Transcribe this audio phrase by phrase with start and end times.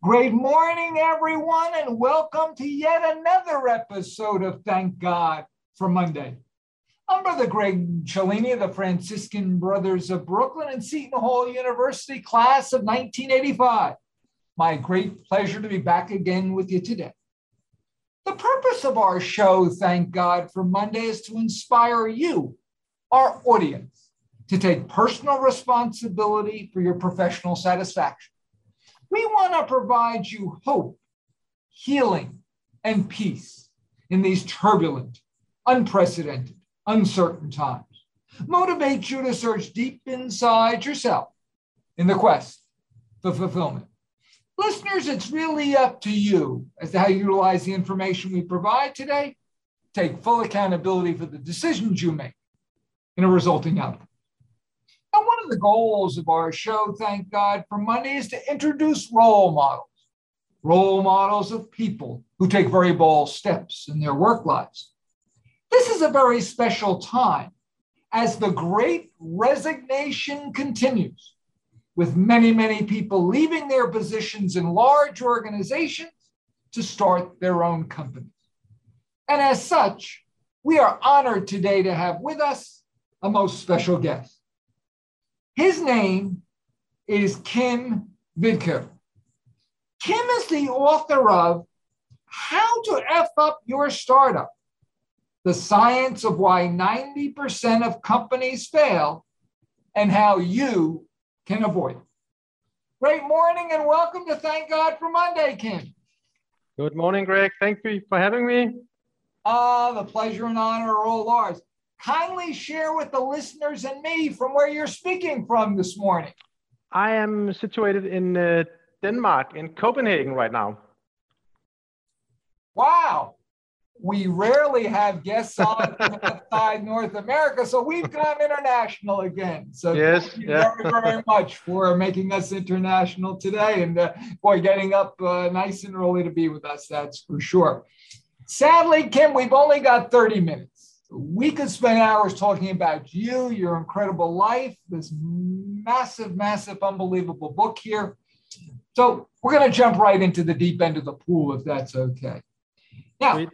[0.00, 5.44] Great morning, everyone, and welcome to yet another episode of Thank God
[5.74, 6.36] for Monday.
[7.08, 12.72] I'm Brother Greg Cellini of the Franciscan Brothers of Brooklyn and Seton Hall University class
[12.72, 13.96] of 1985.
[14.56, 17.12] My great pleasure to be back again with you today.
[18.24, 22.56] The purpose of our show, Thank God for Monday, is to inspire you,
[23.10, 24.10] our audience,
[24.46, 28.30] to take personal responsibility for your professional satisfaction.
[29.10, 30.98] We want to provide you hope,
[31.68, 32.40] healing,
[32.84, 33.68] and peace
[34.10, 35.20] in these turbulent,
[35.66, 36.56] unprecedented,
[36.86, 37.84] uncertain times.
[38.46, 41.28] Motivate you to search deep inside yourself
[41.96, 42.62] in the quest
[43.22, 43.86] for fulfillment.
[44.56, 48.94] Listeners, it's really up to you as to how you utilize the information we provide
[48.94, 49.36] today.
[49.94, 52.34] Take full accountability for the decisions you make
[53.16, 54.07] in a resulting outcome.
[55.48, 59.88] The goals of our show, thank God for Monday, is to introduce role models,
[60.62, 64.92] role models of people who take very bold steps in their work lives.
[65.70, 67.52] This is a very special time
[68.12, 71.34] as the great resignation continues,
[71.96, 76.10] with many, many people leaving their positions in large organizations
[76.72, 78.28] to start their own companies.
[79.28, 80.24] And as such,
[80.62, 82.82] we are honored today to have with us
[83.22, 84.37] a most special guest.
[85.58, 86.42] His name
[87.08, 88.88] is Kim Hvidkjær.
[90.00, 91.66] Kim is the author of
[92.26, 94.50] How to F Up Your Startup
[95.44, 99.26] The Science of Why 90% of Companies Fail
[99.96, 101.04] and How You
[101.44, 102.02] Can Avoid It.
[103.02, 105.92] Great morning and welcome to Thank God for Monday, Kim.
[106.78, 107.50] Good morning, Greg.
[107.58, 108.76] Thank you for having me.
[109.44, 111.60] Ah, the pleasure and honor are all ours
[112.02, 116.32] kindly share with the listeners and me from where you're speaking from this morning.
[116.92, 118.64] I am situated in uh,
[119.02, 120.78] Denmark, in Copenhagen right now.
[122.74, 123.34] Wow.
[124.00, 129.70] We rarely have guests on outside North America, so we've gone international again.
[129.72, 130.70] So yes, thank you yeah.
[130.76, 135.82] very, very much for making us international today, and uh, boy, getting up uh, nice
[135.82, 136.86] and early to be with us.
[136.86, 137.86] That's for sure.
[138.46, 140.77] Sadly, Kim, we've only got 30 minutes
[141.10, 147.78] we could spend hours talking about you, your incredible life, this massive, massive, unbelievable book
[147.78, 148.16] here.
[148.94, 151.94] So we're going to jump right into the deep end of the pool, if that's
[151.94, 152.42] okay.
[153.20, 153.46] Now,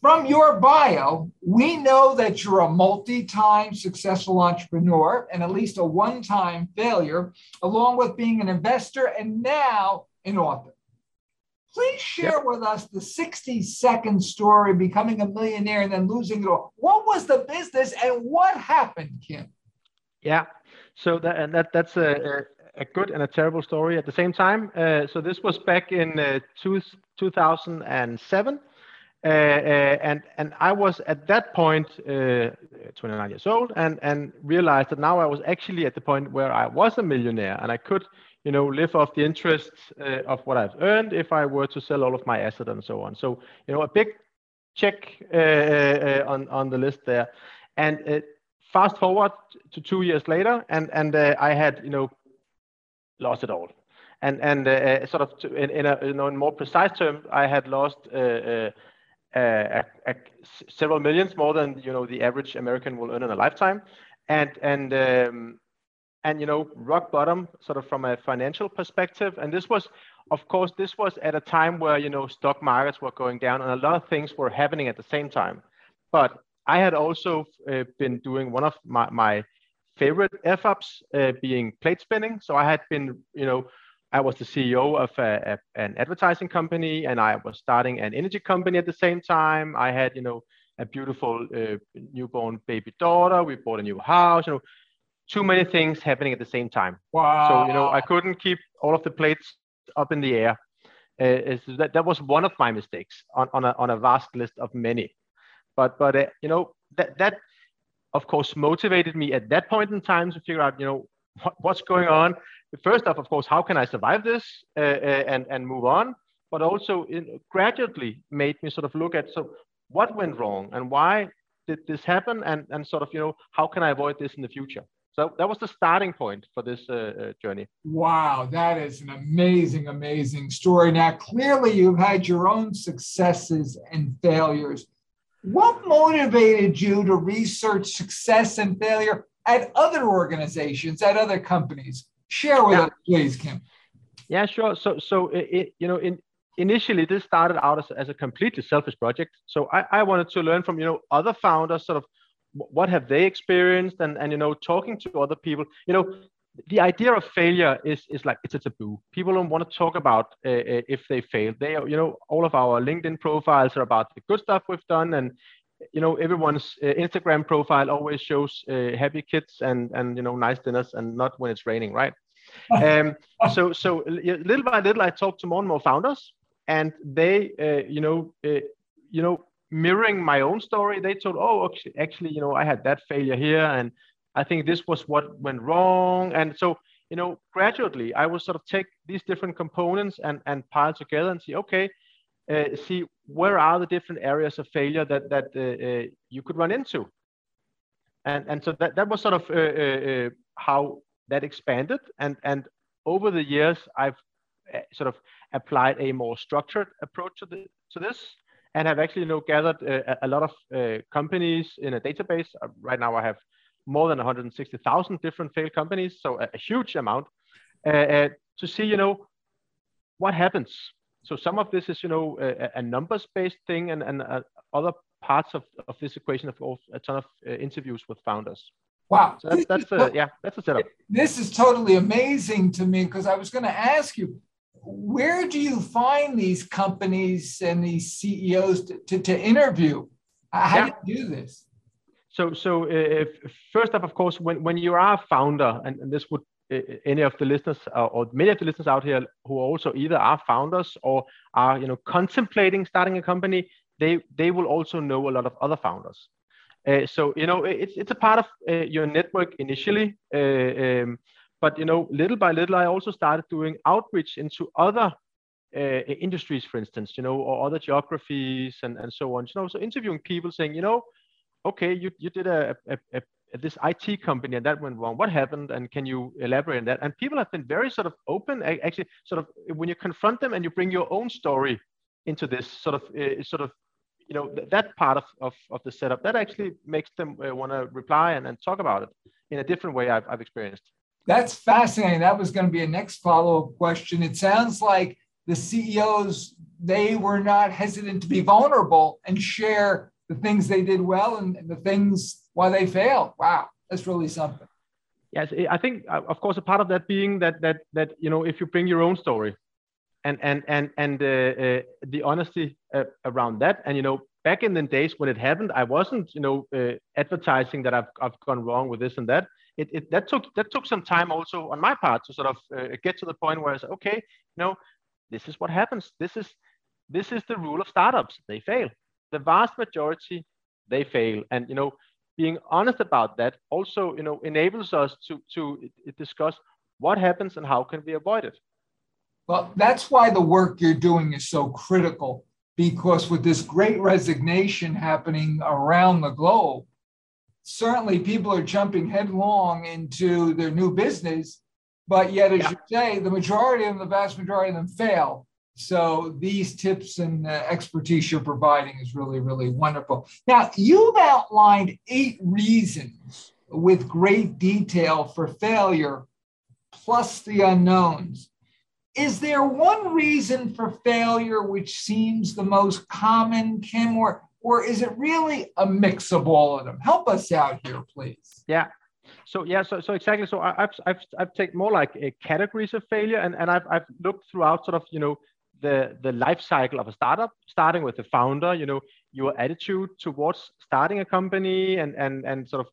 [0.00, 5.78] from your bio, we know that you're a multi time successful entrepreneur and at least
[5.78, 7.32] a one time failure,
[7.62, 10.74] along with being an investor and now an author.
[11.72, 12.42] Please share yep.
[12.44, 16.72] with us the 60 second story becoming a millionaire and then losing it all.
[16.76, 19.52] What was the business and what happened, Kim?
[20.22, 20.46] Yeah,
[20.96, 22.44] so that, and that that's a,
[22.76, 24.70] a good and a terrible story at the same time.
[24.74, 26.80] Uh, so this was back in uh, two,
[27.18, 28.60] 2007.
[29.22, 32.50] Uh, uh, and and I was at that point uh,
[32.96, 36.50] 29 years old and and realized that now I was actually at the point where
[36.50, 38.06] I was a millionaire and I could
[38.44, 39.70] you know, live off the interest
[40.00, 42.82] uh, of what I've earned if I were to sell all of my asset and
[42.82, 43.14] so on.
[43.14, 44.08] So, you know, a big
[44.74, 47.28] check uh, uh, on on the list there.
[47.76, 48.20] And uh,
[48.72, 49.32] fast forward
[49.72, 52.10] to two years later, and and uh, I had you know
[53.18, 53.68] lost it all.
[54.22, 57.24] And and uh, sort of to, in, in a you know in more precise terms,
[57.30, 57.98] I had lost.
[60.68, 63.82] Several millions more than you know the average American will earn in a lifetime,
[64.28, 65.60] and and um,
[66.24, 69.34] and you know rock bottom sort of from a financial perspective.
[69.38, 69.88] And this was
[70.30, 73.62] of course this was at a time where you know stock markets were going down
[73.62, 75.62] and a lot of things were happening at the same time.
[76.12, 76.32] But
[76.66, 79.42] i had also uh, been doing one of my, my
[79.96, 82.38] favorite f-ups uh, being plate spinning.
[82.42, 83.66] So i had been you know
[84.12, 88.12] i was the ceo of a, a, an advertising company and i was starting an
[88.14, 89.74] energy company at the same time.
[89.76, 90.42] I had you know
[90.78, 91.76] a beautiful uh,
[92.14, 93.42] newborn baby daughter.
[93.42, 94.60] We bought a new house you know
[95.30, 96.98] too many things happening at the same time.
[97.12, 97.48] Wow.
[97.48, 99.56] So you know, I couldn't keep all of the plates
[99.96, 100.58] up in the air.
[101.20, 104.54] Uh, that that was one of my mistakes on, on a on a vast list
[104.58, 105.14] of many.
[105.76, 107.34] But but uh, you know that that
[108.14, 111.06] of course motivated me at that point in time to figure out you know
[111.42, 112.34] what, what's going on.
[112.82, 114.44] First off, of course, how can I survive this
[114.76, 116.14] uh, uh and and move on?
[116.50, 119.50] But also in, gradually made me sort of look at so
[119.88, 121.28] what went wrong and why
[121.68, 124.42] did this happen and and sort of you know how can I avoid this in
[124.42, 124.84] the future.
[125.12, 127.66] So that was the starting point for this uh, uh, journey.
[127.84, 130.92] Wow, that is an amazing, amazing story.
[130.92, 134.86] Now, clearly, you've had your own successes and failures.
[135.42, 142.06] What motivated you to research success and failure at other organizations, at other companies?
[142.28, 142.84] Share with yeah.
[142.84, 143.62] us, please, Kim.
[144.28, 144.76] Yeah, sure.
[144.76, 146.18] So, so it, you know, in,
[146.56, 149.32] initially this started out as, as a completely selfish project.
[149.46, 152.04] So I, I wanted to learn from you know other founders, sort of
[152.52, 155.64] what have they experienced, and and you know talking to other people.
[155.86, 156.14] You know,
[156.68, 159.00] the idea of failure is is like it's a taboo.
[159.12, 161.56] People don't want to talk about uh, uh if they failed.
[161.60, 165.14] They you know all of our LinkedIn profiles are about the good stuff we've done,
[165.14, 165.32] and
[165.92, 170.36] you know everyone's uh, Instagram profile always shows uh, happy kids and and you know
[170.36, 172.14] nice dinners, and not when it's raining, right?
[172.82, 173.14] um,
[173.52, 176.32] so so little by little, I talked to more and more founders,
[176.66, 178.60] and they uh, you know uh,
[179.10, 181.00] you know mirroring my own story.
[181.00, 183.92] They told, oh, actually, actually, you know, I had that failure here, and
[184.34, 186.78] I think this was what went wrong, and so
[187.10, 191.30] you know gradually I will sort of take these different components and and pile together
[191.30, 191.88] and see, okay.
[192.50, 196.56] Uh, see where are the different areas of failure that that uh, uh, you could
[196.56, 197.06] run into
[198.24, 202.64] and and so that that was sort of uh, how that expanded and and
[203.06, 204.16] over the years i've
[204.92, 205.16] sort of
[205.52, 208.18] applied a more structured approach to, the, to this
[208.74, 212.48] and have actually you know gathered a, a lot of uh, companies in a database
[212.62, 213.36] uh, right now i have
[213.86, 217.26] more than 160000 different failed companies so a, a huge amount
[217.86, 218.28] uh, uh,
[218.58, 219.26] to see you know
[220.18, 220.70] what happens
[221.22, 224.40] so some of this is you know a, a numbers based thing and, and uh,
[224.72, 226.56] other parts of, of this equation of
[226.92, 228.72] a ton of uh, interviews with founders
[229.10, 229.38] Wow.
[229.40, 230.86] So that's, that's a, yeah, that's a setup.
[231.08, 234.40] This is totally amazing to me because I was going to ask you,
[234.74, 240.06] where do you find these companies and these CEOs to, to, to interview?
[240.52, 240.86] How yeah.
[240.86, 241.66] do you do this?
[242.30, 243.28] So, so if,
[243.72, 246.42] first off, of course, when, when you are a founder, and, and this would
[247.04, 250.16] any of the listeners uh, or many of the listeners out here who also either
[250.16, 251.24] are founders or
[251.54, 253.68] are you know contemplating starting a company,
[253.98, 256.28] they they will also know a lot of other founders.
[256.86, 261.18] Uh, so you know it's it's a part of uh, your network initially, uh, um,
[261.60, 265.12] but you know little by little I also started doing outreach into other
[265.76, 269.46] uh, industries, for instance, you know, or other geographies and and so on.
[269.46, 271.02] You know, so interviewing people saying, you know,
[271.64, 273.22] okay, you you did a, a, a
[273.58, 275.16] this IT company and that went wrong.
[275.16, 275.70] What happened?
[275.70, 277.00] And can you elaborate on that?
[277.02, 278.62] And people have been very sort of open.
[278.62, 281.80] Actually, sort of when you confront them and you bring your own story
[282.26, 283.70] into this sort of uh, sort of
[284.28, 287.54] you know th- that part of, of, of the setup that actually makes them uh,
[287.54, 289.08] want to reply and, and talk about it
[289.50, 290.84] in a different way I've, I've experienced
[291.30, 292.20] that's fascinating.
[292.20, 294.22] That was going to be a next follow-up question.
[294.22, 295.16] It sounds like
[295.46, 301.00] the ceos they were not hesitant to be vulnerable and share the things they did
[301.00, 303.32] well and, and the things why they failed.
[303.38, 304.68] Wow that's really something.
[305.32, 308.30] Yes i think uh, of course a part of that being that that that you
[308.30, 309.52] know if you bring your own story
[310.24, 311.80] and and and and uh, uh,
[312.14, 313.76] the honesty uh, around that.
[313.86, 314.16] And you know
[314.48, 318.10] back in the days when it happened i wasn't you know uh, advertising that I've,
[318.24, 319.44] I've gone wrong with this and that
[319.80, 322.56] it, it that took that took some time also on my part to sort of
[322.76, 324.16] uh, get to the point where i said okay
[324.54, 324.72] you know
[325.30, 326.12] this is what happens.
[326.18, 326.48] This is
[327.08, 328.38] this is the rule of startups.
[328.48, 328.88] They fail.
[329.32, 330.44] The vast majority
[330.88, 331.42] they fail.
[331.50, 331.92] And you know
[332.36, 336.56] being honest about that also you know enables us to to discuss
[336.98, 338.58] what happens and how can we avoid it.
[339.46, 342.44] Well, that's why the work you're doing is so critical
[342.76, 346.84] because with this great resignation happening around the globe,
[347.70, 351.62] certainly people are jumping headlong into their new business,
[352.08, 352.70] but yet, as yeah.
[352.70, 355.46] you say, the majority of them, the vast majority of them fail.
[355.76, 360.28] So these tips and uh, expertise you're providing is really, really wonderful.
[360.46, 366.24] Now, you've outlined eight reasons with great detail for failure,
[366.92, 368.50] plus the unknowns
[369.16, 375.02] is there one reason for failure which seems the most common, Kim, or, or is
[375.02, 376.98] it really a mix of all of them?
[377.00, 378.64] Help us out here, please.
[378.66, 378.86] Yeah.
[379.46, 380.46] So yeah, so so exactly.
[380.46, 383.86] So I, have I've I've taken more like a categories of failure, and, and I've
[383.90, 385.36] I've looked throughout sort of you know
[385.82, 389.00] the the life cycle of a startup, starting with the founder, you know,
[389.32, 392.92] your attitude towards starting a company, and and and sort of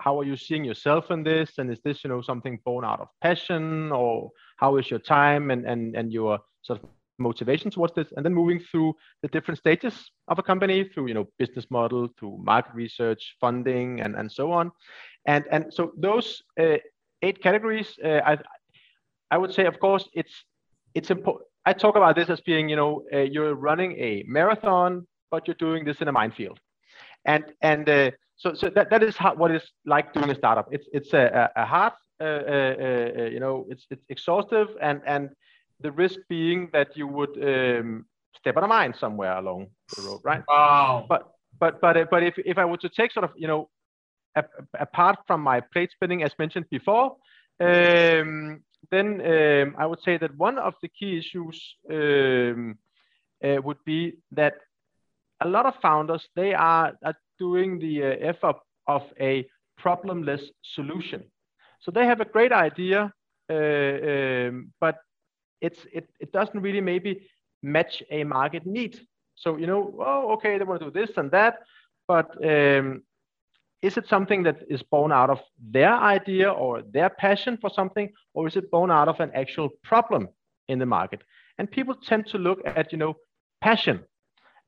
[0.00, 3.00] how are you seeing yourself in this and is this you know something born out
[3.00, 6.88] of passion or how is your time and and and your sort of
[7.18, 11.14] motivation towards this and then moving through the different stages of a company through you
[11.14, 14.70] know business model through market research funding and and so on
[15.26, 16.76] and and so those uh,
[17.22, 18.38] eight categories uh, i
[19.30, 20.44] i would say of course it's
[20.94, 25.06] it's important i talk about this as being you know uh, you're running a marathon
[25.30, 26.58] but you're doing this in a minefield
[27.24, 30.68] and and uh, so so that, that is how, what it's like doing a startup.
[30.70, 35.30] It's it's a, a hard, uh, uh, uh, you know, it's it's exhaustive, and and
[35.80, 38.06] the risk being that you would um,
[38.36, 40.42] step on a mine somewhere along the road, right?
[40.48, 41.06] Wow.
[41.08, 43.68] But but but uh, but if if I were to take sort of you know,
[44.36, 44.44] a,
[44.78, 47.16] apart from my plate spinning as mentioned before,
[47.60, 52.78] um, then um, I would say that one of the key issues um,
[53.44, 54.54] uh, would be that
[55.40, 58.56] a lot of founders they are, are doing the uh, effort
[58.86, 59.46] of a
[59.80, 60.42] problemless
[60.74, 61.24] solution.
[61.80, 63.12] So they have a great idea,
[63.50, 64.96] uh, um, but
[65.60, 67.28] it's it, it doesn't really maybe
[67.62, 69.00] match a market need.
[69.34, 71.60] So you know, oh, okay, they want to do this and that,
[72.06, 73.02] but um,
[73.82, 78.10] is it something that is born out of their idea or their passion for something,
[78.34, 80.28] or is it born out of an actual problem
[80.68, 81.22] in the market?
[81.58, 83.14] And people tend to look at you know
[83.60, 84.04] passion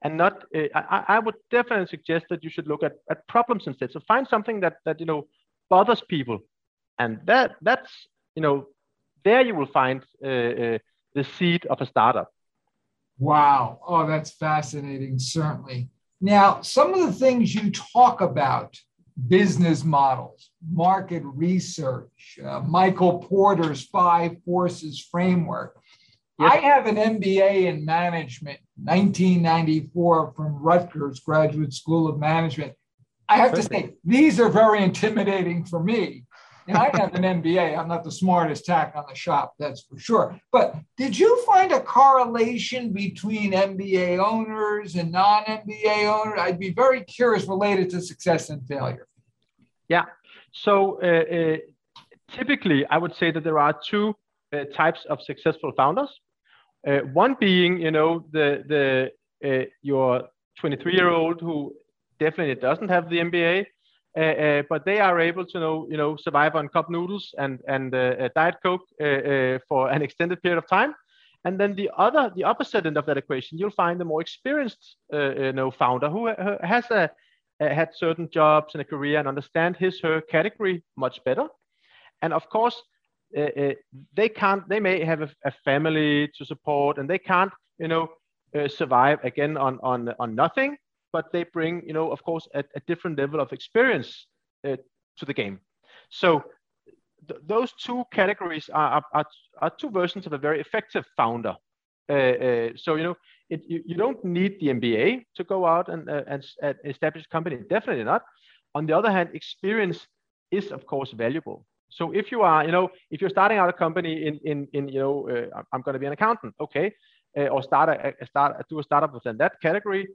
[0.03, 3.65] and not uh, I, I, would definitely suggest that you should look at, at problems
[3.67, 5.27] instead so find something that that you know
[5.69, 6.39] bothers people
[6.99, 7.91] and that that's
[8.35, 8.67] you know
[9.25, 10.79] there you will find uh, uh,
[11.15, 12.29] the seed of a startup.
[13.19, 13.81] Wow.
[13.87, 15.91] Oh that's fascinating certainly.
[16.21, 18.79] Now some of the things you talk about
[19.29, 25.77] business models market research uh, michael porter's five forces framework.
[26.43, 32.73] I have an MBA in management, 1994 from Rutgers Graduate School of Management.
[33.29, 36.25] I have to say, these are very intimidating for me.
[36.75, 37.79] I have an MBA.
[37.79, 40.41] I'm not the smartest tack on the shop, that's for sure.
[40.53, 46.39] But did you find a correlation between MBA owners and non MBA owners?
[46.41, 49.07] I'd be very curious related to success and failure.
[49.89, 50.05] Yeah.
[50.53, 51.57] So uh, uh,
[52.37, 54.15] typically, I would say that there are two
[54.53, 56.11] uh, types of successful founders.
[56.87, 59.11] Uh, one being, you know, the the
[59.45, 60.29] uh, your
[60.61, 61.75] 23 year old who
[62.19, 63.67] definitely doesn't have the MBA,
[64.15, 68.29] but they are able to know, you know, survive on cup noodles and and uh,
[68.35, 70.95] diet coke uh, for an extended period of time.
[71.45, 74.97] And then the other, the opposite end of that equation, you'll find the more experienced,
[75.11, 76.27] you know, founder who
[76.63, 77.11] has a,
[77.59, 81.49] had certain jobs and a career and understand his her category much better.
[82.21, 82.77] And of course,
[83.37, 83.75] uh, uh,
[84.15, 88.09] they can't they may have a, a, family to support and they can't you know
[88.59, 90.77] uh, survive again on on on nothing
[91.13, 94.27] but they bring you know of course a, a different level of experience
[94.67, 94.77] uh,
[95.19, 95.61] to the game.
[96.11, 96.45] So
[97.29, 99.25] th- those two categories are, are,
[99.61, 101.57] are two versions of a very effective founder.
[102.09, 103.17] Uh, uh, so you know
[103.49, 106.45] it, you, you don't need the mba to go out and, and
[106.85, 107.57] establish a company.
[107.69, 108.23] Definitely not.
[108.75, 110.07] On the other hand experience
[110.51, 111.67] is of course valuable.
[111.91, 114.89] So if you are, you know, if you're starting out a company in, in, in
[114.89, 116.93] you know, uh, I'm going to be an accountant, okay,
[117.37, 120.09] uh, or start a, a, start do a startup within that category,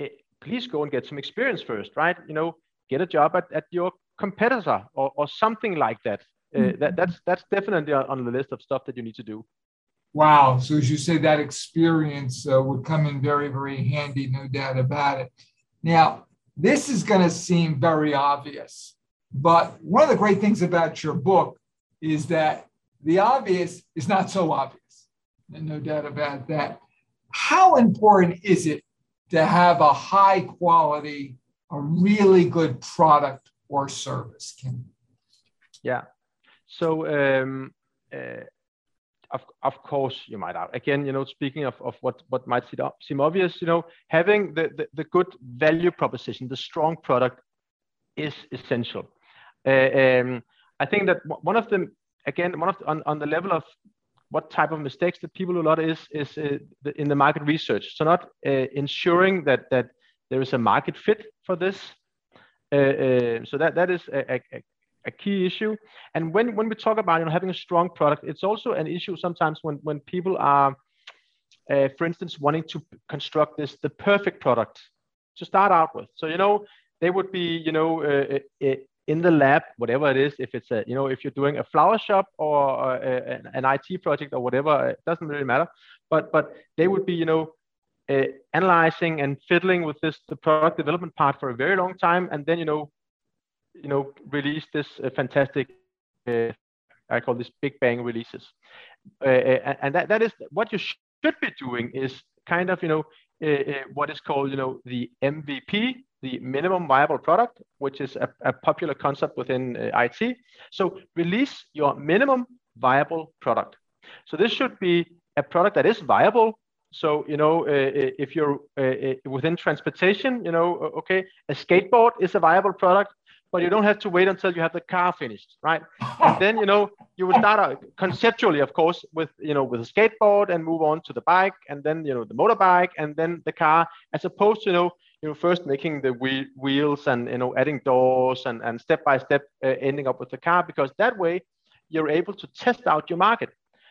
[0.00, 0.04] uh,
[0.40, 2.16] please go and get some experience first, right?
[2.28, 2.56] You know,
[2.90, 6.20] get a job at, at your competitor or, or something like that.
[6.54, 6.80] Uh, mm-hmm.
[6.80, 9.44] that that's that's definitely on the list of stuff that you need to do.
[10.12, 10.58] Wow.
[10.58, 14.78] So as you say, that experience uh, would come in very, very handy, no doubt
[14.78, 15.32] about it.
[15.82, 16.26] Now,
[16.56, 18.94] this is going to seem very obvious,
[19.32, 21.58] but one of the great things about your book
[22.00, 22.68] is that
[23.02, 24.80] the obvious is not so obvious.
[25.52, 26.78] And no doubt about that.
[27.32, 28.84] How important is it
[29.30, 31.36] to have a high quality,
[31.70, 34.84] a really good product or service, Kim?
[35.82, 36.02] Yeah.
[36.66, 37.72] So, um,
[38.12, 38.44] uh,
[39.30, 40.70] of, of course, you might have.
[40.72, 42.64] Again, you know, speaking of, of what, what might
[43.02, 47.40] seem obvious, you know, having the, the, the good value proposition, the strong product
[48.16, 49.10] is essential.
[49.66, 50.42] Uh, um,
[50.78, 51.92] I think that one of them,
[52.26, 53.64] again, one of the, on, on the level of
[54.34, 57.14] what type of mistakes that people do a lot is is uh, the, in the
[57.14, 57.96] market research.
[57.96, 59.86] So not uh, ensuring that that
[60.28, 61.78] there is a market fit for this.
[62.72, 64.62] Uh, uh, so that that is a, a,
[65.06, 65.76] a, key issue.
[66.14, 68.88] And when when we talk about you know having a strong product, it's also an
[68.88, 70.70] issue sometimes when when people are,
[71.70, 74.76] uh, for instance, wanting to construct this the perfect product
[75.38, 76.08] to start out with.
[76.16, 76.64] So you know
[77.00, 77.88] they would be you know
[79.06, 81.64] in the lab, whatever it is, if it's a, you know, if you're doing a
[81.64, 85.66] flower shop or a, an IT project or whatever, it doesn't really matter.
[86.10, 87.52] But but they would be, you know,
[88.10, 92.28] uh, analyzing and fiddling with this the product development part for a very long time,
[92.32, 92.90] and then you know,
[93.74, 95.68] you know, release this uh, fantastic.
[96.26, 96.52] Uh,
[97.10, 98.42] I call this big bang releases,
[99.24, 102.88] uh, uh, and that, that is what you should be doing is kind of you
[102.88, 103.04] know
[103.46, 108.28] uh, what is called you know the MVP the minimum viable product, which is a,
[108.50, 110.20] a popular concept within uh, IT.
[110.70, 113.76] So release your minimum viable product.
[114.28, 116.58] So this should be a product that is viable.
[116.92, 120.68] So you know, uh, uh if you're uh, uh, within transportation, you know,
[121.00, 121.20] okay,
[121.52, 123.10] a skateboard is a viable product,
[123.52, 125.82] but you don't have to wait until you have the car finished, right?
[126.26, 126.82] and then you know,
[127.18, 130.82] you will start out conceptually, of course, with you know, with a skateboard and move
[130.90, 133.80] on to the bike, and then you know, the motorbike, and then the car,
[134.16, 134.90] as opposed to you know,
[135.24, 136.12] you know first making the
[136.64, 140.28] wheels and you know adding doors and and step by step uh, ending up with
[140.28, 141.40] the car because that way
[141.88, 143.48] you're able to test out your market.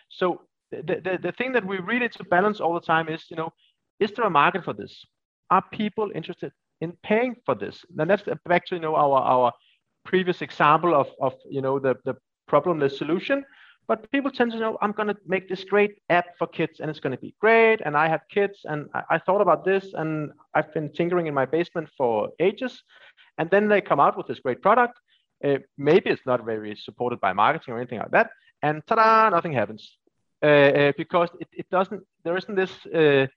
[0.09, 3.37] So the, the, the thing that we really to balance all the time is, you
[3.37, 3.51] know,
[3.99, 5.05] is there a market for this?
[5.49, 7.83] Are people interested in paying for this?
[7.97, 9.53] And that's back to, you know, our, our
[10.03, 12.15] previous example of, of you know, the, the
[12.49, 13.43] problemless solution.
[13.87, 16.89] But people tend to know, I'm going to make this great app for kids and
[16.89, 17.81] it's going to be great.
[17.81, 21.33] And I have kids and I, I thought about this and I've been tinkering in
[21.33, 22.81] my basement for ages.
[23.37, 24.97] And then they come out with this great product.
[25.43, 28.29] Uh, maybe it's not very supported by marketing or anything like that.
[28.61, 29.97] And ta-da, nothing happens.
[30.41, 33.27] Uh, uh, because it, it doesn't, there isn't this uh,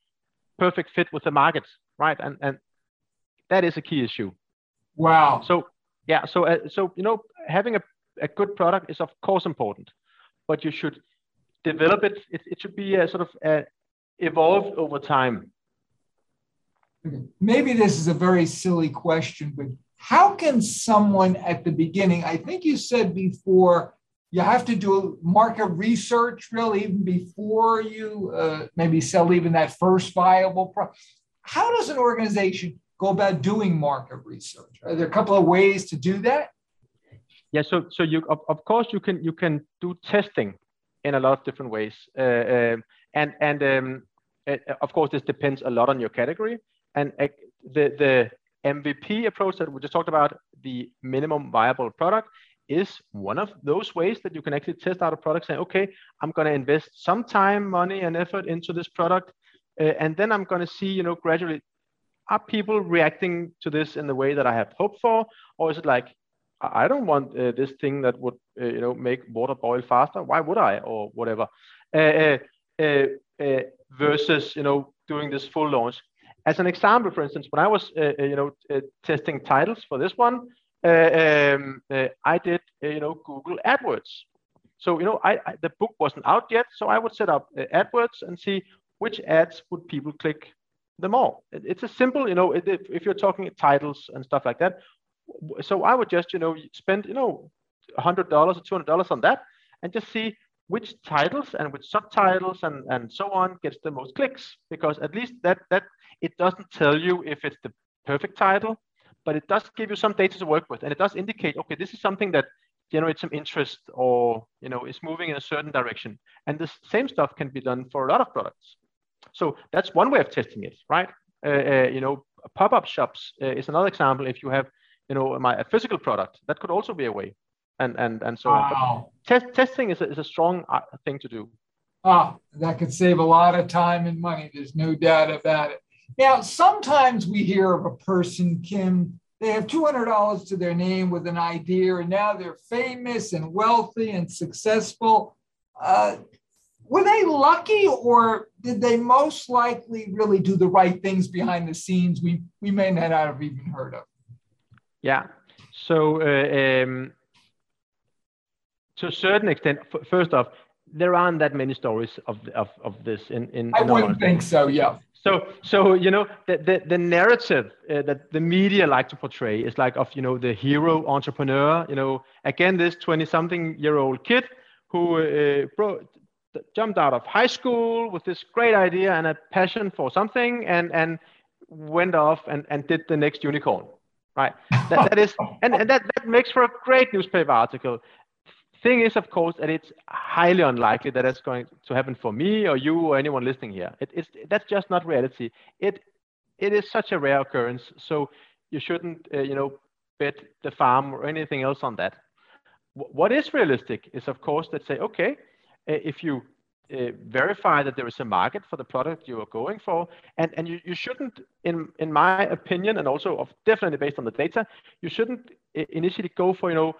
[0.58, 1.64] perfect fit with the market,
[1.98, 2.18] right?
[2.20, 2.58] And, and
[3.50, 4.32] that is a key issue.
[4.96, 5.42] Wow.
[5.44, 5.66] So
[6.06, 7.82] yeah, so uh, so you know, having a,
[8.20, 9.90] a good product is of course important,
[10.48, 11.00] but you should
[11.64, 12.18] develop it.
[12.30, 13.62] It, it should be a sort of uh,
[14.18, 15.50] evolved over time.
[17.40, 22.24] Maybe this is a very silly question, but how can someone at the beginning?
[22.24, 23.94] I think you said before
[24.30, 29.78] you have to do market research really even before you uh, maybe sell even that
[29.78, 30.98] first viable product.
[31.42, 34.80] How does an organization go about doing market research?
[34.82, 36.50] Are there a couple of ways to do that?
[37.56, 40.54] Yeah, so so you of, of course you can you can do testing
[41.04, 42.22] in a lot of different ways, uh,
[42.54, 42.76] uh,
[43.14, 44.02] and and um,
[44.46, 46.58] uh, of course this depends a lot on your category.
[46.94, 47.28] And uh,
[47.72, 48.30] the the
[48.62, 52.28] MVP approach that we just talked about, the minimum viable product,
[52.68, 55.46] is one of those ways that you can actually test out a product.
[55.46, 55.88] Say, okay,
[56.20, 59.32] I'm going to invest some time, money, and effort into this product,
[59.80, 61.62] uh, and then I'm going to see, you know, gradually
[62.28, 65.24] are people reacting to this in the way that I have hoped for,
[65.56, 66.08] or is it like
[66.60, 70.22] I don't want uh, this thing that would uh, you know make water boil faster?
[70.22, 71.46] Why would I, or whatever?
[71.94, 72.38] Uh,
[72.78, 73.06] uh,
[73.40, 73.60] uh,
[73.98, 76.00] versus you know doing this full launch.
[76.46, 78.52] As an example, for instance, when I was you know
[79.02, 80.48] testing titles for this one,
[80.84, 81.82] um,
[82.24, 84.24] I did you know Google AdWords.
[84.78, 87.48] So you know I, I, the book wasn't out yet, so I would set up
[87.56, 88.62] AdWords and see
[88.98, 90.52] which ads would people click
[90.98, 91.44] them all.
[91.52, 94.78] It's a simple, you know, if you're talking titles and stuff like that.
[95.62, 97.50] So I would just, you know, spend, you know,
[97.98, 99.42] $100 or $200 on that
[99.82, 100.36] and just see
[100.68, 105.14] which titles and which subtitles and, and so on gets the most clicks because at
[105.14, 105.84] least that that
[106.20, 107.72] it doesn't tell you if it's the
[108.04, 108.74] perfect title
[109.24, 111.76] but it does give you some data to work with and it does indicate okay
[111.76, 112.46] this is something that
[112.90, 117.06] generates some interest or you know is moving in a certain direction and the same
[117.06, 118.76] stuff can be done for a lot of products
[119.32, 121.08] so that's one way of testing it, right?
[121.44, 124.26] Uh, uh, you know, pop-up shops uh, is another example.
[124.26, 124.66] If you have,
[125.08, 127.34] you know, my a physical product, that could also be a way,
[127.78, 129.10] and and and so wow.
[129.26, 131.48] Test, testing is a, is a strong uh, thing to do.
[132.04, 134.50] Ah, that could save a lot of time and money.
[134.54, 135.80] There's no doubt about it.
[136.16, 141.26] Now, sometimes we hear of a person, Kim, they have $200 to their name with
[141.26, 145.36] an idea, and now they're famous and wealthy and successful.
[145.80, 146.18] Uh,
[146.84, 151.74] were they lucky or did they most likely really do the right things behind the
[151.74, 154.04] scenes we, we may not have even heard of?
[155.06, 155.26] Yeah.
[155.86, 157.12] So, uh, um,
[158.96, 160.48] to a certain extent, f- first off,
[160.92, 164.66] there aren't that many stories of, of, of this in, in I wouldn't think so,
[164.66, 164.98] yeah.
[165.12, 169.60] So, so you know, the, the, the narrative uh, that the media like to portray
[169.60, 173.96] is like of, you know, the hero entrepreneur, you know, again, this 20 something year
[173.98, 174.44] old kid
[174.88, 176.00] who uh, bro-
[176.74, 180.92] jumped out of high school with this great idea and a passion for something and
[180.92, 181.18] and
[181.68, 183.84] went off and, and did the next unicorn
[184.36, 184.52] right?
[184.90, 187.98] That, that is and, and that, that makes for a great newspaper article.
[188.82, 192.66] Thing is of course that it's highly unlikely that that's going to happen for me
[192.66, 193.94] or you or anyone listening here.
[194.00, 195.50] It, it's that's just not reality.
[195.80, 196.00] It
[196.58, 198.30] it is such a rare occurrence so
[198.70, 199.72] you shouldn't uh, you know
[200.18, 202.14] bet the farm or anything else on that.
[202.96, 205.32] W- what is realistic is of course that say okay
[205.88, 206.42] uh, if you
[206.92, 210.08] uh, verify that there is a market for the product you are going for.
[210.38, 214.24] And, and you, you shouldn't, in, in my opinion, and also of definitely based on
[214.24, 214.66] the data,
[215.02, 216.90] you shouldn't uh, initially go for, you know,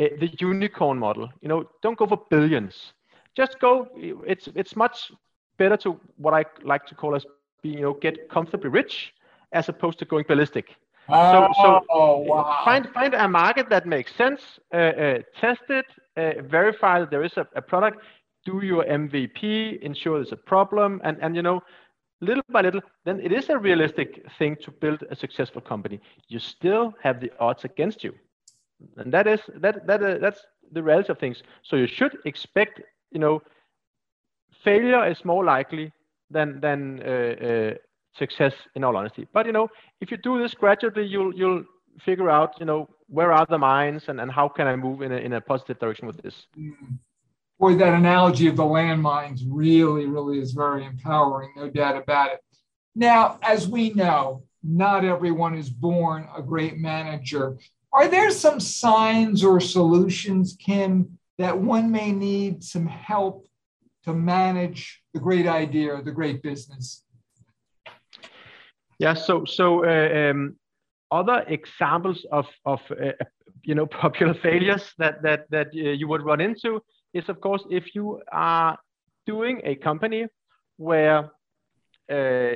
[0.00, 1.28] uh, the unicorn model.
[1.40, 2.92] You know, don't go for billions.
[3.36, 5.12] Just go, it's, it's much
[5.56, 7.26] better to what I like to call as
[7.62, 9.14] being, you know, get comfortably rich
[9.52, 10.76] as opposed to going ballistic.
[11.08, 12.62] Oh, so, so oh, wow.
[12.64, 14.40] find find a market that makes sense,
[14.72, 15.84] uh, uh, test it,
[16.16, 17.98] uh, verify that there is a, a, product
[18.44, 21.62] do your MVP, ensure there's a problem, and, and you know,
[22.20, 26.00] little by little, then it is a realistic thing to build a successful company.
[26.28, 28.14] You still have the odds against you,
[28.96, 30.40] and that is that that uh, that's
[30.72, 31.42] the reality of things.
[31.62, 32.80] So you should expect,
[33.10, 33.42] you know,
[34.62, 35.92] failure is more likely
[36.30, 37.74] than than uh, uh,
[38.16, 38.54] success.
[38.74, 39.68] In all honesty, but you know,
[40.00, 41.64] if you do this gradually, you'll you'll
[42.04, 45.12] figure out, you know, where are the mines and, and how can I move in
[45.12, 46.46] a, in a positive direction with this.
[46.58, 46.98] Mm.
[47.58, 52.40] Boy, that analogy of the landmines really, really is very empowering, no doubt about it.
[52.96, 57.56] Now, as we know, not everyone is born a great manager.
[57.92, 63.46] Are there some signs or solutions, Kim, that one may need some help
[64.04, 67.04] to manage the great idea, the great business?
[68.98, 70.56] Yeah, so so uh, um,
[71.10, 73.12] other examples of of uh,
[73.62, 76.80] you know popular failures that that that uh, you would run into
[77.14, 78.76] is of course if you are
[79.26, 80.26] doing a company
[80.76, 81.30] where
[82.10, 82.52] uh,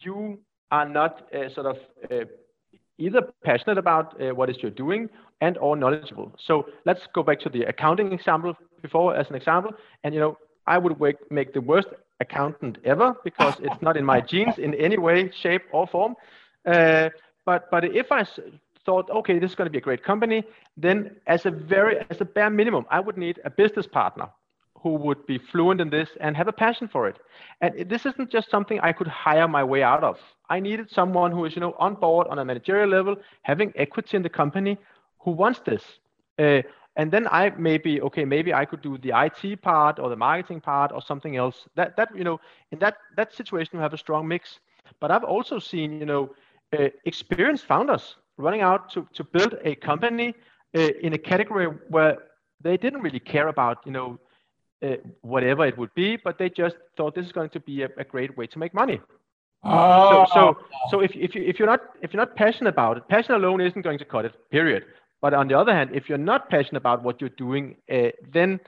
[0.00, 0.38] you
[0.70, 1.76] are not uh, sort of
[2.10, 2.24] uh,
[2.98, 5.08] either passionate about uh, what is you're doing
[5.40, 6.32] and or knowledgeable.
[6.46, 9.72] So let's go back to the accounting example before as an example.
[10.04, 10.96] And you know, I would
[11.30, 11.88] make the worst
[12.20, 16.14] accountant ever because it's not in my genes in any way, shape, or form.
[16.66, 17.10] Uh,
[17.44, 18.24] but but if I
[18.84, 20.44] thought, okay, this is going to be a great company,
[20.76, 24.28] then as a very as a bare minimum, I would need a business partner
[24.84, 27.18] who would be fluent in this and have a passion for it.
[27.62, 30.18] And this isn't just something I could hire my way out of.
[30.50, 34.18] I needed someone who is, you know, on board on a managerial level, having equity
[34.18, 34.76] in the company,
[35.20, 35.82] who wants this.
[36.38, 36.60] Uh,
[36.96, 40.60] and then I maybe okay, maybe I could do the IT part or the marketing
[40.60, 41.66] part or something else.
[41.76, 42.38] That that you know,
[42.70, 44.60] in that that situation, we have a strong mix.
[45.00, 46.34] But I've also seen, you know,
[46.78, 50.34] uh, experienced founders running out to to build a company
[50.76, 52.18] uh, in a category where
[52.60, 54.18] they didn't really care about, you know,
[54.82, 57.88] uh, whatever it would be, but they just thought this is going to be a,
[57.98, 59.00] a great way to make money.
[59.62, 60.26] Oh.
[60.26, 60.56] So, so,
[60.90, 63.60] so if, if, you, if, you're not, if you're not passionate about it, passion alone
[63.60, 64.84] isn't going to cut it, period.
[65.22, 68.60] But on the other hand, if you're not passionate about what you're doing, uh, then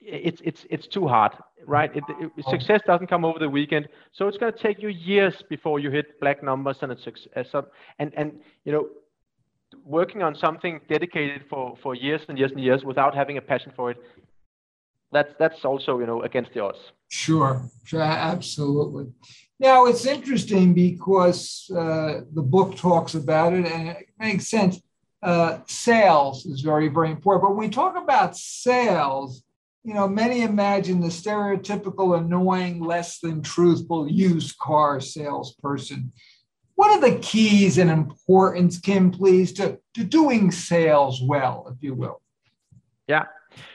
[0.00, 1.32] it's, it's, it's too hard,
[1.66, 1.94] right?
[1.94, 3.88] It, it, success doesn't come over the weekend.
[4.12, 7.46] So it's going to take you years before you hit black numbers and it's success.
[7.98, 8.88] And, and, you know,
[9.84, 13.72] working on something dedicated for, for years and years and years without having a passion
[13.76, 13.98] for it
[15.12, 16.78] that's that's also you know against the odds.
[17.08, 19.06] Sure, sure, absolutely.
[19.58, 24.80] Now it's interesting because uh, the book talks about it, and it makes sense.
[25.22, 27.42] Uh, sales is very, very important.
[27.42, 29.42] But when we talk about sales,
[29.82, 36.12] you know, many imagine the stereotypical, annoying, less than truthful used car salesperson.
[36.74, 41.94] What are the keys and importance, Kim, please, to, to doing sales well, if you
[41.94, 42.20] will?
[43.06, 43.24] Yeah,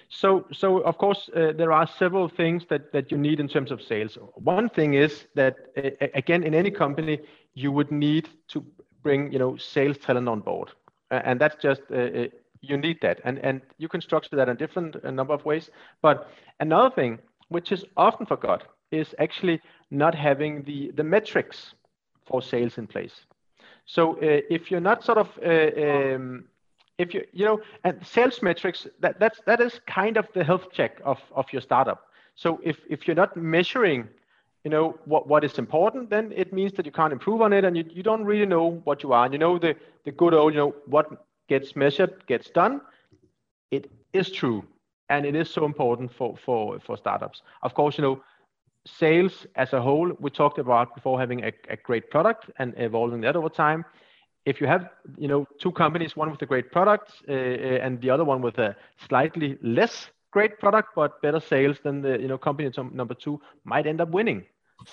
[0.10, 3.72] so, so of course, uh, there are several things that, that you need in terms
[3.72, 4.18] of sales.
[4.36, 7.20] One thing is that, uh, again, in any company,
[7.54, 8.66] you would need to
[9.04, 10.70] bring, you know, sales talent on board.
[11.12, 12.28] Uh, and that's just, uh, uh,
[12.68, 13.22] you need that.
[13.24, 15.70] And, and you can structure that in different a number of ways.
[16.02, 21.74] But another thing, which is often forgot, is actually not having the, the metrics
[22.26, 23.26] for sales in place.
[23.86, 26.46] So uh, if you're not sort of um,
[26.98, 30.72] if you you know and sales metrics that that's that is kind of the health
[30.72, 34.08] check of of your startup so if if you're not measuring
[34.64, 37.66] you know what what is important then it means that you can't improve on it
[37.66, 39.76] and you, you don't really know what you are and you know the
[40.06, 42.82] the good old you know what gets measured gets done
[43.72, 44.64] it is true
[45.10, 48.22] and it is so important for for for startups of course you know
[48.86, 53.22] sales as a whole we talked about before having a, a great product and evolving
[53.22, 53.84] that over time
[54.46, 58.00] if you have you know two companies, one with a great product uh, uh, and
[58.02, 58.76] the other one with a
[59.08, 63.88] slightly less great product but better sales, then the you know company number two might
[63.88, 64.44] end up winning.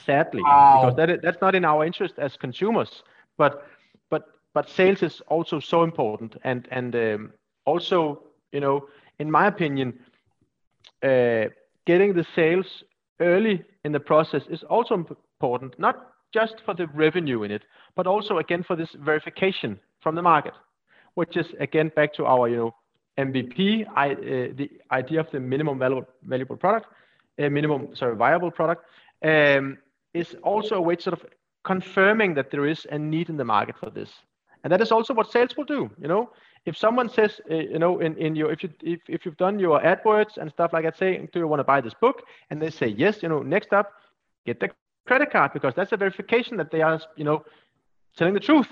[0.06, 0.80] Sadly, wow.
[0.80, 3.02] because that is, that's not in our interest as consumers.
[3.36, 3.66] But
[4.54, 7.32] but sales is also so important, and and um,
[7.64, 8.86] also you know
[9.18, 9.98] in my opinion,
[11.02, 11.44] uh,
[11.86, 12.84] getting the sales
[13.20, 15.78] early in the process is also important.
[15.78, 15.96] Not
[16.32, 17.62] just for the revenue in it,
[17.94, 20.54] but also again for this verification from the market,
[21.14, 22.74] which is again back to our you know
[23.18, 24.16] MVP, I, uh,
[24.56, 26.86] the idea of the minimum valuable, valuable product,
[27.38, 28.84] uh, minimum sorry viable product,
[29.22, 29.78] um,
[30.14, 31.26] is also a way sort of
[31.64, 34.10] confirming that there is a need in the market for this,
[34.64, 35.90] and that is also what sales will do.
[36.00, 36.30] You know,
[36.66, 39.58] if someone says, uh, you know, in, in your if you if, if you've done
[39.58, 42.22] your AdWords and stuff like that, say, do you want to buy this book?
[42.50, 43.92] And they say yes, you know, next up,
[44.46, 44.70] get the
[45.06, 47.44] credit card because that's a verification that they are, you know,
[48.16, 48.68] telling the truth.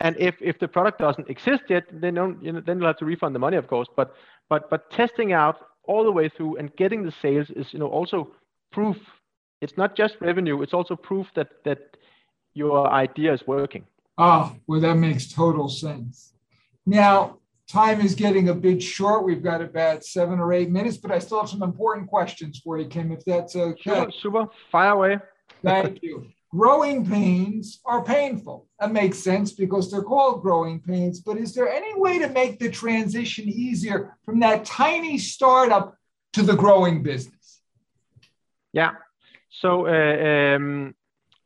[0.00, 3.04] And if, if the product doesn't exist yet, then you know, then you'll have to
[3.04, 3.88] refund the money, of course.
[3.96, 4.14] But
[4.48, 7.88] but but testing out all the way through and getting the sales is, you know,
[7.88, 8.30] also
[8.70, 8.96] proof.
[9.60, 11.96] It's not just revenue; it's also proof that that
[12.54, 13.86] your idea is working.
[14.18, 16.34] Oh, well, that makes total sense.
[16.84, 19.24] Now, time is getting a bit short.
[19.24, 22.78] We've got about seven or eight minutes, but I still have some important questions for
[22.78, 23.82] you, Kim, if that's okay.
[23.82, 24.46] Super, super.
[24.70, 25.18] Fire away.
[25.62, 26.28] Thank you.
[26.50, 28.68] Growing pains are painful.
[28.78, 31.20] That makes sense because they're called growing pains.
[31.20, 35.96] But is there any way to make the transition easier from that tiny startup
[36.34, 37.62] to the growing business?
[38.74, 38.92] Yeah.
[39.48, 40.94] So uh, um,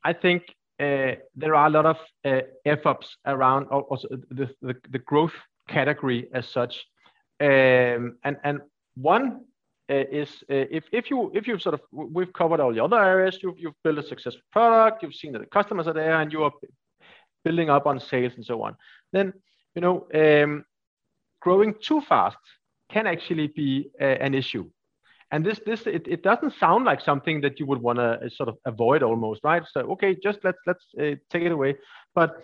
[0.03, 0.43] I think
[0.79, 5.33] there are a lot of uh, F-ups around also the, the, the, growth
[5.67, 6.85] category as such.
[7.39, 8.61] Um, and, and
[8.95, 9.41] one
[9.89, 13.01] uh, is uh, if, if you if you've sort of we've covered all the other
[13.01, 16.31] areas, you've, you've built a successful product, you've seen that the customers are there, and
[16.31, 16.51] you are
[17.43, 18.75] building up on sales and so on.
[19.13, 19.33] Then
[19.75, 20.65] you know um,
[21.39, 22.37] growing too fast
[22.89, 24.69] can actually be uh, an issue
[25.31, 28.29] and this this it, it doesn't sound like something that you would want to uh,
[28.29, 29.63] sort of avoid almost right?
[29.71, 31.75] So okay just let's let's uh, take it away.
[32.15, 32.43] But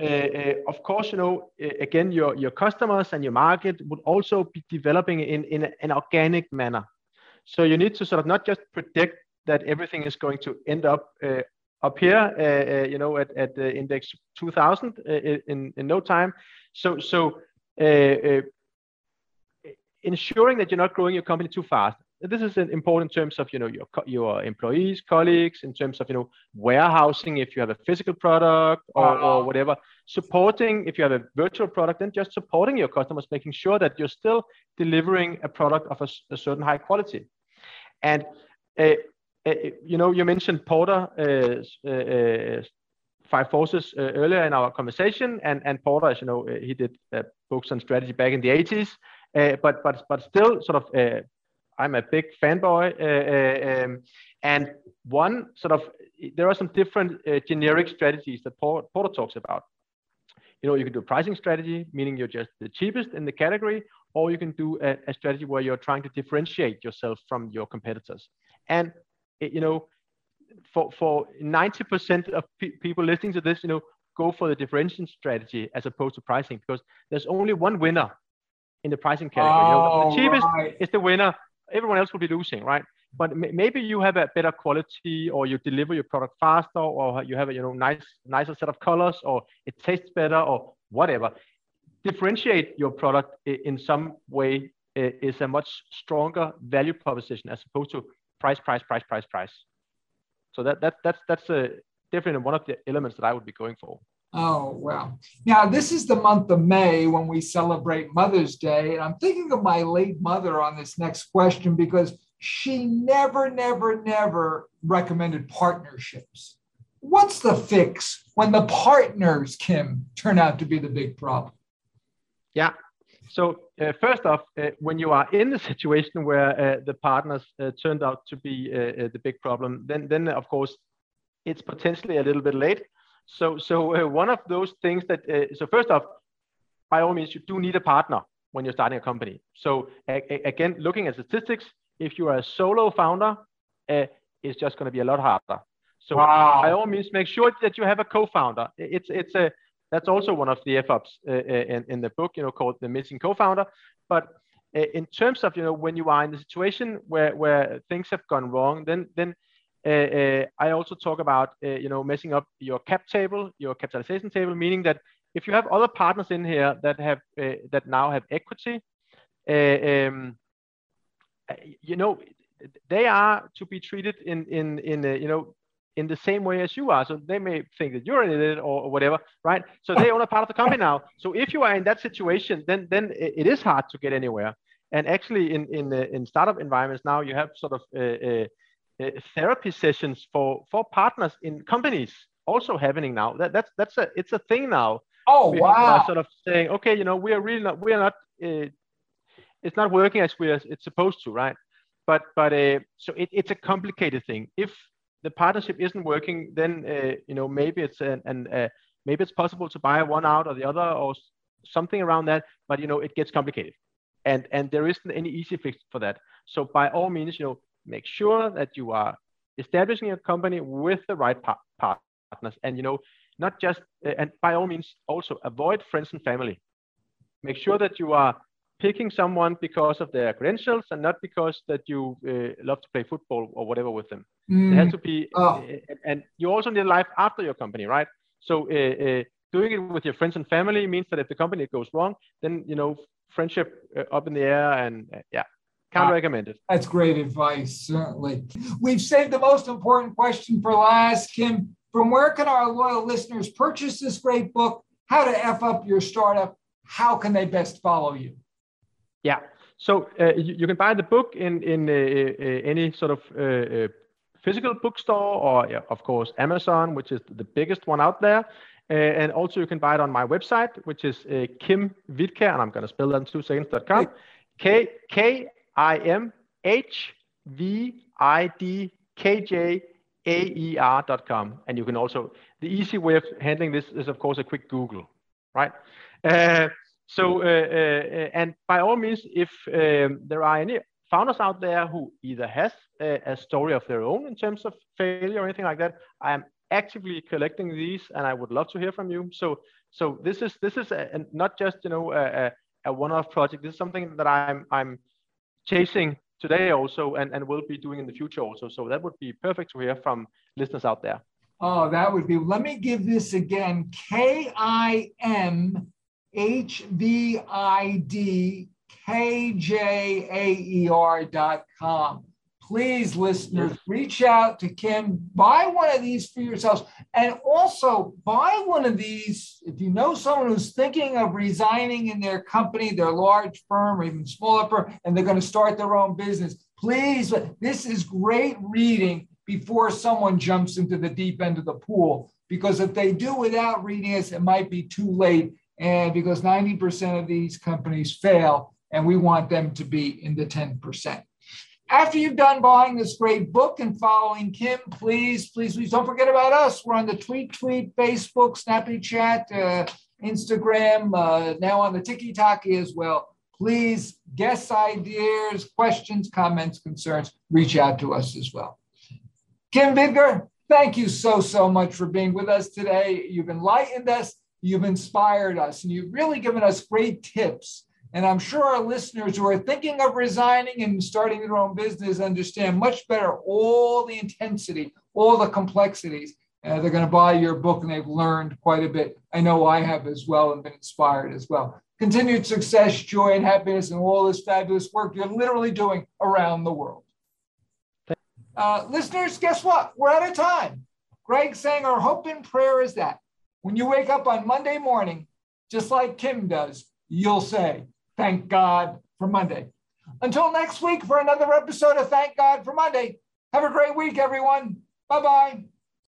[0.00, 4.44] uh, uh, of course you know again your your customers and your market would also
[4.44, 6.84] be developing in in an organic manner.
[7.44, 10.86] So you need to sort of not just predict that everything is going to end
[10.86, 11.42] up uh,
[11.82, 14.98] up here you know at, at the index 2000
[15.46, 16.32] in in no time.
[16.72, 17.40] So so
[20.02, 23.52] ensuring that you're not growing your company too fast this is important in terms of
[23.52, 27.70] you know your your employees colleagues in terms of you know warehousing if you have
[27.70, 29.26] a physical product or, uh-huh.
[29.26, 33.52] or whatever supporting if you have a virtual product then just supporting your customers making
[33.52, 34.42] sure that you're still
[34.76, 37.26] delivering a product of a, a certain high quality
[38.02, 38.24] and
[38.78, 38.92] uh,
[39.46, 42.62] uh, you know you mentioned porter uh, uh, uh
[43.24, 46.96] five forces uh, earlier in our conversation and and porter as you know he did
[47.50, 48.90] books on strategy back in the 80s
[49.62, 51.24] but but but still sort of
[51.78, 53.00] I'm a big fanboy.
[53.00, 54.02] Uh, uh, um,
[54.42, 54.72] and
[55.06, 55.82] one sort of,
[56.36, 59.64] there are some different uh, generic strategies that Porter talks about.
[60.62, 63.32] You know, you can do a pricing strategy, meaning you're just the cheapest in the
[63.32, 63.82] category,
[64.14, 67.66] or you can do a, a strategy where you're trying to differentiate yourself from your
[67.66, 68.28] competitors.
[68.68, 68.92] And,
[69.40, 69.88] you know,
[70.72, 73.80] for, for 90% of pe people listening to this, you know,
[74.16, 78.10] go for the differentiation strategy as opposed to pricing because there's only one winner
[78.84, 79.64] in the pricing category.
[79.64, 80.76] Oh, you know, the oh, cheapest right.
[80.80, 81.34] is the winner
[81.72, 82.82] everyone else will be losing, right?
[82.82, 83.16] Mm-hmm.
[83.16, 87.36] But maybe you have a better quality, or you deliver your product faster, or you
[87.36, 91.30] have a you know nice nicer set of colors, or it tastes better, or whatever.
[92.02, 98.04] Differentiate your product in some way is a much stronger value proposition as opposed to
[98.40, 99.52] price, price, price, price, price.
[100.52, 101.68] So that that that's that's a
[102.12, 103.98] definitely one of the elements that I would be going for.
[104.36, 105.20] Oh, well.
[105.46, 108.94] Now, this is the month of May when we celebrate Mother's Day.
[108.94, 114.02] And I'm thinking of my late mother on this next question because she never, never,
[114.02, 116.56] never recommended partnerships.
[116.98, 121.52] What's the fix when the partners, Kim, turn out to be the big problem?
[122.54, 122.72] Yeah.
[123.30, 127.42] So, uh, first off, uh, when you are in the situation where uh, the partners
[127.60, 130.76] uh, turned out to be uh, uh, the big problem, then, then of course,
[131.44, 132.82] it's potentially a little bit late
[133.26, 136.04] so, so uh, one of those things that, uh, so first off,
[136.90, 138.20] by all means, you do need a partner
[138.52, 139.40] when you're starting a company.
[139.54, 141.64] So again, looking at statistics,
[141.98, 143.36] if you are a solo founder,
[143.88, 144.06] uh,
[144.42, 145.62] it's just going to be a lot harder.
[145.98, 146.60] So wow.
[146.62, 148.68] by all means, make sure that you have a co-founder.
[148.76, 149.50] It's it's a
[149.90, 152.76] that's also one of the F-ups uh, uh, in, in the book, you know, called
[152.80, 153.64] the missing co-founder.
[154.08, 154.28] But
[154.76, 158.08] uh, in terms of you know when you are in the situation where where things
[158.10, 159.34] have gone wrong, then then
[159.86, 164.54] I also talk about uh, you know messing up your cap table, your capitalization table,
[164.54, 165.00] meaning that
[165.34, 168.80] if you have other partners in here that have that now have equity,
[169.48, 170.36] um,
[171.82, 172.18] you know
[172.88, 175.54] they are to be treated in in in you know
[175.96, 177.04] in the same way as you are.
[177.04, 179.62] So they may think that you're in it or, whatever, right?
[179.82, 181.02] So they own a part of the company now.
[181.18, 184.54] So if you are in that situation, then then it is hard to get anywhere.
[184.92, 188.46] And actually, in in in startup environments now, you have sort of uh, uh,
[189.02, 192.12] uh, therapy sessions for for partners in companies
[192.46, 193.34] also happening now.
[193.34, 195.00] That that's that's a it's a thing now.
[195.26, 196.04] Oh wow!
[196.06, 198.14] Sort of saying, okay, you know, we are really not we are not.
[198.42, 198.68] Uh,
[199.62, 201.56] it's not working as we are it's supposed to, right?
[202.06, 204.48] But but uh, so it, it's a complicated thing.
[204.56, 204.70] If
[205.22, 208.68] the partnership isn't working, then uh, you know maybe it's an, an uh,
[209.06, 211.14] maybe it's possible to buy one out or the other or
[211.64, 212.44] something around that.
[212.68, 213.72] But you know it gets complicated,
[214.26, 216.18] and and there isn't any easy fix for that.
[216.44, 219.16] So by all means, you know, make sure that you are
[219.58, 222.58] establishing a company with the right par partners.
[222.62, 222.98] And you know
[223.38, 226.60] not just uh, and by all means also avoid friends and family.
[227.42, 228.36] Make sure that you are
[228.80, 233.04] picking someone because of their credentials and not because that you uh, love to play
[233.04, 234.24] football or whatever with them.
[234.50, 234.72] Mm.
[234.72, 235.42] it has to be oh.
[235.42, 238.08] uh, and you also need a life after your company right?
[238.40, 241.66] So uh, uh, doing it with your friends and family means that if the company
[241.72, 242.96] goes wrong then you know
[243.30, 245.44] friendship uh, up in the air and yeah
[245.94, 246.58] can't uh, recommend it.
[246.68, 248.44] That's great advice, certainly.
[248.80, 251.76] We've saved the most important question for last, Kim.
[251.92, 256.00] From where can our loyal listeners purchase this great book, How to F Up Your
[256.00, 256.58] Startup?
[256.84, 258.36] How can they best follow you?
[259.22, 259.40] Yeah.
[259.78, 263.20] So uh, you, you, can buy the book in in uh, uh, any sort of
[263.36, 263.88] uh, uh,
[264.44, 268.44] physical bookstore, or yeah, of course Amazon, which is the biggest one out there.
[268.90, 271.16] Uh, and also you can buy it on my website, which is
[271.58, 274.08] Kim Hvidkjær, and I'm going to spell that in two seconds.com.
[274.58, 276.32] K K I M
[276.64, 277.14] H
[277.46, 279.82] V I D K J
[280.26, 280.76] A E
[281.26, 281.60] com.
[281.66, 284.68] And you can also the easy way of handling this is of course a quick
[284.68, 285.08] Google,
[285.54, 285.72] right?
[287.06, 291.86] So, uh, uh, and by all means, if um, there are any founders out there
[291.86, 295.66] who either has a, a, story of their own in terms of failure or anything
[295.66, 299.30] like that, I am actively collecting these, and I would love to hear from you.
[299.32, 299.60] So,
[299.90, 302.52] so this is this is a, a, not just you know a,
[302.86, 303.62] a one-off project.
[303.62, 304.98] This is something that I'm I'm
[305.66, 308.68] chasing today also, and and will be doing in the future also.
[308.68, 311.20] So that would be perfect to hear from listeners out there.
[311.60, 312.36] Oh, that would be.
[312.36, 313.90] Let me give this again.
[314.08, 315.92] K I M
[316.34, 318.68] H V I D
[319.06, 322.33] K J A E R dot HVIDKJAER.com.
[322.66, 328.62] Please, listeners, reach out to Kim, buy one of these for yourselves, and also buy
[328.64, 333.12] one of these if you know someone who's thinking of resigning in their company, their
[333.12, 336.56] large firm, or even smaller firm, and they're going to start their own business.
[336.78, 342.32] Please, this is great reading before someone jumps into the deep end of the pool.
[342.48, 347.18] Because if they do without reading this, it might be too late and because 90%
[347.18, 351.22] of these companies fail, and we want them to be in the 10%.
[351.90, 356.28] After you've done buying this great book and following Kim, please, please, please don't forget
[356.28, 356.84] about us.
[356.84, 359.86] We're on the Tweet Tweet, Facebook, Snappy Chat, uh,
[360.24, 363.28] Instagram, uh, now on the TikTok as well.
[363.56, 368.78] Please, guest ideas, questions, comments, concerns, reach out to us as well.
[369.70, 373.26] Kim Hvidkjær, thank you so, so much for being with us today.
[373.28, 377.84] You've enlightened us You've inspired us and you've really given us great tips.
[378.14, 382.20] And I'm sure our listeners who are thinking of resigning and starting their own business
[382.20, 386.36] understand much better all the intensity, all the complexities.
[386.64, 389.18] Uh, they're going to buy your book and they've learned quite a bit.
[389.32, 391.82] I know I have as well and been inspired as well.
[391.98, 396.72] Continued success, joy, and happiness, and all this fabulous work you're literally doing around the
[396.72, 397.02] world.
[398.56, 399.92] Uh, listeners, guess what?
[399.96, 400.86] We're out of time.
[401.24, 403.18] Greg saying our hope and prayer is that
[403.62, 405.26] when you wake up on Monday morning,
[405.70, 407.84] just like Kim does, you'll say,
[408.16, 409.68] Thank God for Monday.
[410.22, 413.18] Until next week for another episode of Thank God for Monday.
[413.52, 414.78] Have a great week, everyone.
[415.08, 415.64] Bye bye.